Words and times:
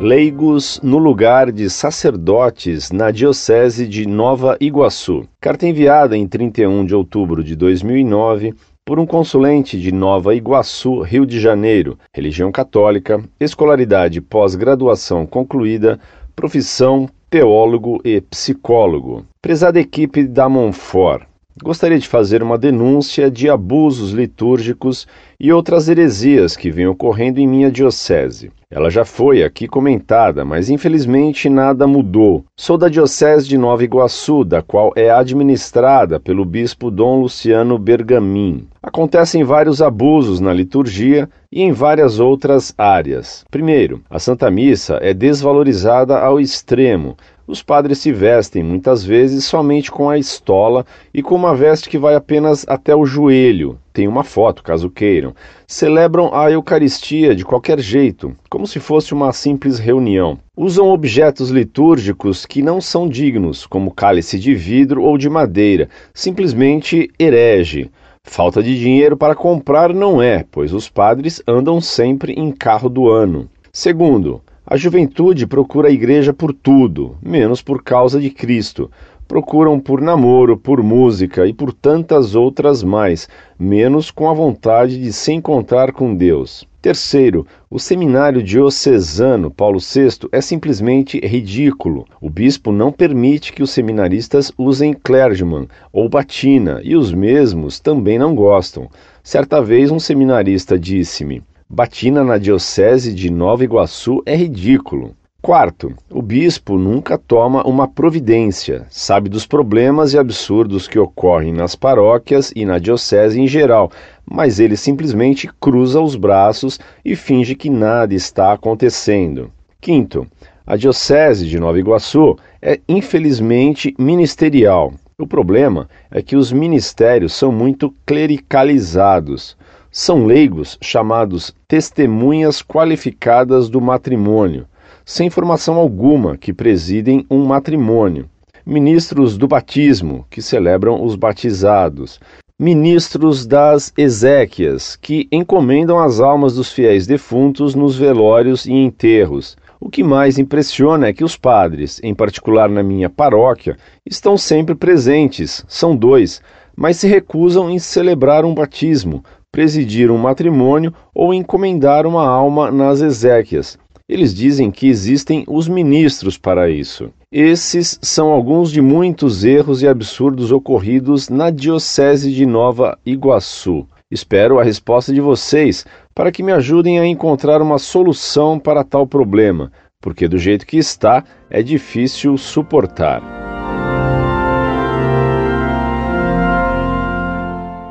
Leigos 0.00 0.80
no 0.80 0.96
lugar 0.96 1.50
de 1.50 1.68
sacerdotes 1.68 2.92
na 2.92 3.10
Diocese 3.10 3.84
de 3.84 4.06
Nova 4.06 4.56
Iguaçu. 4.60 5.26
Carta 5.40 5.66
enviada 5.66 6.16
em 6.16 6.24
31 6.24 6.86
de 6.86 6.94
outubro 6.94 7.42
de 7.42 7.56
2009 7.56 8.54
por 8.86 9.00
um 9.00 9.04
consulente 9.04 9.76
de 9.76 9.90
Nova 9.90 10.36
Iguaçu, 10.36 11.00
Rio 11.00 11.26
de 11.26 11.40
Janeiro, 11.40 11.98
religião 12.14 12.52
católica, 12.52 13.20
escolaridade 13.40 14.20
pós-graduação 14.20 15.26
concluída, 15.26 15.98
profissão 16.36 17.08
teólogo 17.28 18.00
e 18.04 18.20
psicólogo. 18.20 19.24
Prezada 19.42 19.80
equipe 19.80 20.28
da 20.28 20.48
Monfort, 20.48 21.26
gostaria 21.62 21.98
de 21.98 22.08
fazer 22.08 22.42
uma 22.42 22.58
denúncia 22.58 23.30
de 23.30 23.48
abusos 23.48 24.12
litúrgicos 24.12 25.06
e 25.38 25.52
outras 25.52 25.88
heresias 25.88 26.56
que 26.56 26.70
vêm 26.70 26.86
ocorrendo 26.86 27.40
em 27.40 27.46
minha 27.46 27.70
diocese. 27.70 28.50
Ela 28.70 28.90
já 28.90 29.02
foi 29.02 29.42
aqui 29.42 29.66
comentada, 29.66 30.44
mas 30.44 30.68
infelizmente 30.68 31.48
nada 31.48 31.86
mudou. 31.86 32.44
Sou 32.54 32.76
da 32.76 32.90
Diocese 32.90 33.48
de 33.48 33.56
Nova 33.56 33.82
Iguaçu, 33.82 34.44
da 34.44 34.60
qual 34.60 34.92
é 34.94 35.08
administrada 35.10 36.20
pelo 36.20 36.44
bispo 36.44 36.90
Dom 36.90 37.22
Luciano 37.22 37.78
Bergamin. 37.78 38.68
Acontecem 38.82 39.42
vários 39.42 39.80
abusos 39.80 40.38
na 40.38 40.52
liturgia 40.52 41.30
e 41.50 41.62
em 41.62 41.72
várias 41.72 42.20
outras 42.20 42.74
áreas. 42.76 43.42
Primeiro, 43.50 44.02
a 44.10 44.18
Santa 44.18 44.50
Missa 44.50 44.98
é 45.00 45.14
desvalorizada 45.14 46.18
ao 46.18 46.38
extremo, 46.38 47.16
os 47.48 47.62
padres 47.62 47.98
se 47.98 48.12
vestem 48.12 48.62
muitas 48.62 49.02
vezes 49.02 49.46
somente 49.46 49.90
com 49.90 50.10
a 50.10 50.18
estola 50.18 50.84
e 51.14 51.22
com 51.22 51.34
uma 51.34 51.56
veste 51.56 51.88
que 51.88 51.96
vai 51.96 52.14
apenas 52.14 52.66
até 52.68 52.94
o 52.94 53.06
joelho. 53.06 53.78
Tem 53.90 54.06
uma 54.06 54.22
foto, 54.22 54.62
caso 54.62 54.90
queiram. 54.90 55.34
Celebram 55.66 56.32
a 56.34 56.50
Eucaristia 56.50 57.34
de 57.34 57.46
qualquer 57.46 57.80
jeito, 57.80 58.36
como 58.50 58.66
se 58.66 58.78
fosse 58.78 59.14
uma 59.14 59.32
simples 59.32 59.78
reunião. 59.78 60.38
Usam 60.54 60.88
objetos 60.88 61.48
litúrgicos 61.48 62.44
que 62.44 62.60
não 62.60 62.82
são 62.82 63.08
dignos, 63.08 63.66
como 63.66 63.94
cálice 63.94 64.38
de 64.38 64.54
vidro 64.54 65.02
ou 65.02 65.16
de 65.16 65.30
madeira, 65.30 65.88
simplesmente 66.12 67.10
herege. 67.18 67.90
Falta 68.22 68.62
de 68.62 68.78
dinheiro 68.78 69.16
para 69.16 69.34
comprar 69.34 69.94
não 69.94 70.20
é, 70.20 70.44
pois 70.50 70.74
os 70.74 70.90
padres 70.90 71.42
andam 71.48 71.80
sempre 71.80 72.34
em 72.34 72.52
carro 72.52 72.90
do 72.90 73.08
ano. 73.08 73.48
Segundo, 73.72 74.42
a 74.70 74.76
juventude 74.76 75.46
procura 75.46 75.88
a 75.88 75.90
igreja 75.90 76.34
por 76.34 76.52
tudo, 76.52 77.16
menos 77.22 77.62
por 77.62 77.82
causa 77.82 78.20
de 78.20 78.28
Cristo. 78.28 78.90
Procuram 79.26 79.80
por 79.80 80.02
namoro, 80.02 80.58
por 80.58 80.82
música 80.82 81.46
e 81.46 81.54
por 81.54 81.72
tantas 81.72 82.34
outras 82.34 82.82
mais, 82.82 83.30
menos 83.58 84.10
com 84.10 84.28
a 84.28 84.34
vontade 84.34 85.00
de 85.00 85.10
se 85.10 85.32
encontrar 85.32 85.90
com 85.90 86.14
Deus. 86.14 86.68
Terceiro, 86.82 87.46
o 87.70 87.78
seminário 87.78 88.42
diocesano 88.42 89.50
Paulo 89.50 89.78
VI 89.78 90.28
é 90.30 90.40
simplesmente 90.42 91.18
ridículo. 91.18 92.04
O 92.20 92.28
bispo 92.28 92.70
não 92.70 92.92
permite 92.92 93.54
que 93.54 93.62
os 93.62 93.70
seminaristas 93.70 94.52
usem 94.56 94.92
clergyman 94.92 95.66
ou 95.90 96.10
batina, 96.10 96.82
e 96.84 96.94
os 96.94 97.10
mesmos 97.10 97.80
também 97.80 98.18
não 98.18 98.34
gostam. 98.34 98.86
Certa 99.22 99.62
vez 99.62 99.90
um 99.90 99.98
seminarista 99.98 100.78
disse-me: 100.78 101.42
Batina 101.70 102.24
na 102.24 102.38
Diocese 102.38 103.12
de 103.12 103.28
Nova 103.30 103.62
Iguaçu 103.62 104.22
é 104.24 104.34
ridículo. 104.34 105.14
Quarto, 105.42 105.92
o 106.10 106.22
bispo 106.22 106.78
nunca 106.78 107.18
toma 107.18 107.62
uma 107.68 107.86
providência, 107.86 108.86
sabe 108.88 109.28
dos 109.28 109.46
problemas 109.46 110.14
e 110.14 110.18
absurdos 110.18 110.88
que 110.88 110.98
ocorrem 110.98 111.52
nas 111.52 111.76
paróquias 111.76 112.50
e 112.56 112.64
na 112.64 112.78
diocese 112.78 113.38
em 113.38 113.46
geral, 113.46 113.92
mas 114.24 114.58
ele 114.58 114.78
simplesmente 114.78 115.46
cruza 115.60 116.00
os 116.00 116.16
braços 116.16 116.80
e 117.04 117.14
finge 117.14 117.54
que 117.54 117.68
nada 117.68 118.14
está 118.14 118.54
acontecendo. 118.54 119.52
Quinto, 119.78 120.26
a 120.66 120.74
diocese 120.74 121.46
de 121.46 121.60
Nova 121.60 121.78
Iguaçu 121.78 122.38
é 122.62 122.80
infelizmente 122.88 123.94
ministerial. 123.98 124.94
O 125.20 125.26
problema 125.26 125.86
é 126.10 126.22
que 126.22 126.34
os 126.34 126.50
ministérios 126.50 127.34
são 127.34 127.52
muito 127.52 127.92
clericalizados. 128.06 129.54
São 130.00 130.26
leigos 130.26 130.78
chamados 130.80 131.52
testemunhas 131.66 132.62
qualificadas 132.62 133.68
do 133.68 133.80
matrimônio, 133.80 134.64
sem 135.04 135.28
formação 135.28 135.74
alguma 135.74 136.36
que 136.36 136.52
presidem 136.52 137.26
um 137.28 137.44
matrimônio. 137.44 138.30
Ministros 138.64 139.36
do 139.36 139.48
batismo, 139.48 140.24
que 140.30 140.40
celebram 140.40 141.04
os 141.04 141.16
batizados. 141.16 142.20
Ministros 142.60 143.44
das 143.44 143.92
exéquias, 143.98 144.94
que 144.94 145.26
encomendam 145.32 145.98
as 145.98 146.20
almas 146.20 146.54
dos 146.54 146.70
fiéis 146.72 147.04
defuntos 147.04 147.74
nos 147.74 147.96
velórios 147.96 148.66
e 148.66 148.72
enterros. 148.72 149.56
O 149.80 149.90
que 149.90 150.04
mais 150.04 150.38
impressiona 150.38 151.08
é 151.08 151.12
que 151.12 151.24
os 151.24 151.36
padres, 151.36 152.00
em 152.04 152.14
particular 152.14 152.70
na 152.70 152.84
minha 152.84 153.10
paróquia, 153.10 153.76
estão 154.06 154.38
sempre 154.38 154.76
presentes, 154.76 155.64
são 155.66 155.96
dois, 155.96 156.40
mas 156.76 156.98
se 156.98 157.08
recusam 157.08 157.68
em 157.68 157.80
celebrar 157.80 158.44
um 158.44 158.54
batismo, 158.54 159.24
presidir 159.52 160.10
um 160.10 160.18
matrimônio 160.18 160.92
ou 161.14 161.32
encomendar 161.32 162.06
uma 162.06 162.26
alma 162.26 162.70
nas 162.70 163.00
exéquias. 163.00 163.78
Eles 164.08 164.34
dizem 164.34 164.70
que 164.70 164.88
existem 164.88 165.44
os 165.46 165.68
ministros 165.68 166.38
para 166.38 166.70
isso. 166.70 167.10
Esses 167.30 167.98
são 168.00 168.30
alguns 168.30 168.70
de 168.70 168.80
muitos 168.80 169.44
erros 169.44 169.82
e 169.82 169.88
absurdos 169.88 170.50
ocorridos 170.50 171.28
na 171.28 171.50
Diocese 171.50 172.32
de 172.32 172.46
Nova 172.46 172.98
Iguaçu. 173.04 173.86
Espero 174.10 174.58
a 174.58 174.64
resposta 174.64 175.12
de 175.12 175.20
vocês 175.20 175.84
para 176.14 176.32
que 176.32 176.42
me 176.42 176.52
ajudem 176.52 176.98
a 176.98 177.06
encontrar 177.06 177.60
uma 177.60 177.78
solução 177.78 178.58
para 178.58 178.82
tal 178.82 179.06
problema, 179.06 179.70
porque 180.00 180.26
do 180.26 180.38
jeito 180.38 180.66
que 180.66 180.78
está 180.78 181.22
é 181.50 181.62
difícil 181.62 182.38
suportar. 182.38 183.37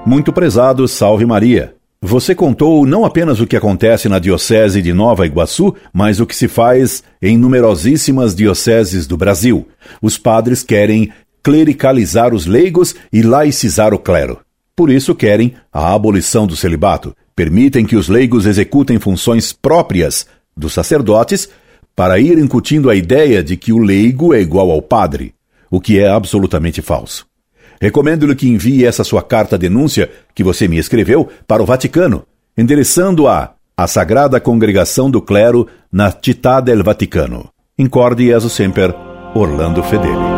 Muito 0.07 0.31
prezado, 0.31 0.87
salve 0.87 1.25
Maria. 1.25 1.75
Você 2.01 2.33
contou 2.33 2.85
não 2.85 3.03
apenas 3.03 3.41
o 3.41 3.45
que 3.45 3.57
acontece 3.57 4.07
na 4.07 4.19
Diocese 4.19 4.81
de 4.81 4.93
Nova 4.93 5.25
Iguaçu, 5.25 5.75
mas 5.91 6.21
o 6.21 6.25
que 6.25 6.33
se 6.33 6.47
faz 6.47 7.03
em 7.21 7.37
numerosíssimas 7.37 8.33
dioceses 8.33 9.05
do 9.05 9.17
Brasil. 9.17 9.67
Os 10.01 10.17
padres 10.17 10.63
querem 10.63 11.11
clericalizar 11.43 12.33
os 12.33 12.45
leigos 12.45 12.95
e 13.11 13.21
laicizar 13.21 13.93
o 13.93 13.99
clero. 13.99 14.39
Por 14.73 14.89
isso 14.89 15.13
querem 15.13 15.55
a 15.73 15.93
abolição 15.93 16.47
do 16.47 16.55
celibato. 16.55 17.13
Permitem 17.35 17.85
que 17.85 17.97
os 17.97 18.07
leigos 18.07 18.45
executem 18.45 18.99
funções 18.99 19.51
próprias 19.51 20.25
dos 20.55 20.71
sacerdotes 20.71 21.49
para 21.93 22.17
ir 22.17 22.37
incutindo 22.39 22.89
a 22.89 22.95
ideia 22.95 23.43
de 23.43 23.57
que 23.57 23.73
o 23.73 23.77
leigo 23.77 24.33
é 24.33 24.39
igual 24.39 24.71
ao 24.71 24.81
padre, 24.81 25.33
o 25.69 25.81
que 25.81 25.99
é 25.99 26.07
absolutamente 26.07 26.81
falso. 26.81 27.27
Recomendo-lhe 27.81 28.35
que 28.35 28.47
envie 28.47 28.85
essa 28.85 29.03
sua 29.03 29.21
carta 29.21 29.57
denúncia 29.57 30.09
que 30.33 30.43
você 30.43 30.67
me 30.67 30.77
escreveu 30.77 31.27
para 31.47 31.61
o 31.61 31.65
Vaticano, 31.65 32.23
endereçando 32.57 33.27
a 33.27 33.53
a 33.79 33.85
Sagrada 33.85 34.39
Congregação 34.39 35.11
do 35.11 35.21
Clero 35.21 35.67
na 35.91 36.09
Città 36.09 36.59
del 36.59 36.83
Vaticano. 36.83 37.49
Incorde 37.77 38.25
Jesus 38.25 38.53
Semper, 38.53 38.91
Orlando 39.35 39.83
Fedeli. 39.83 40.36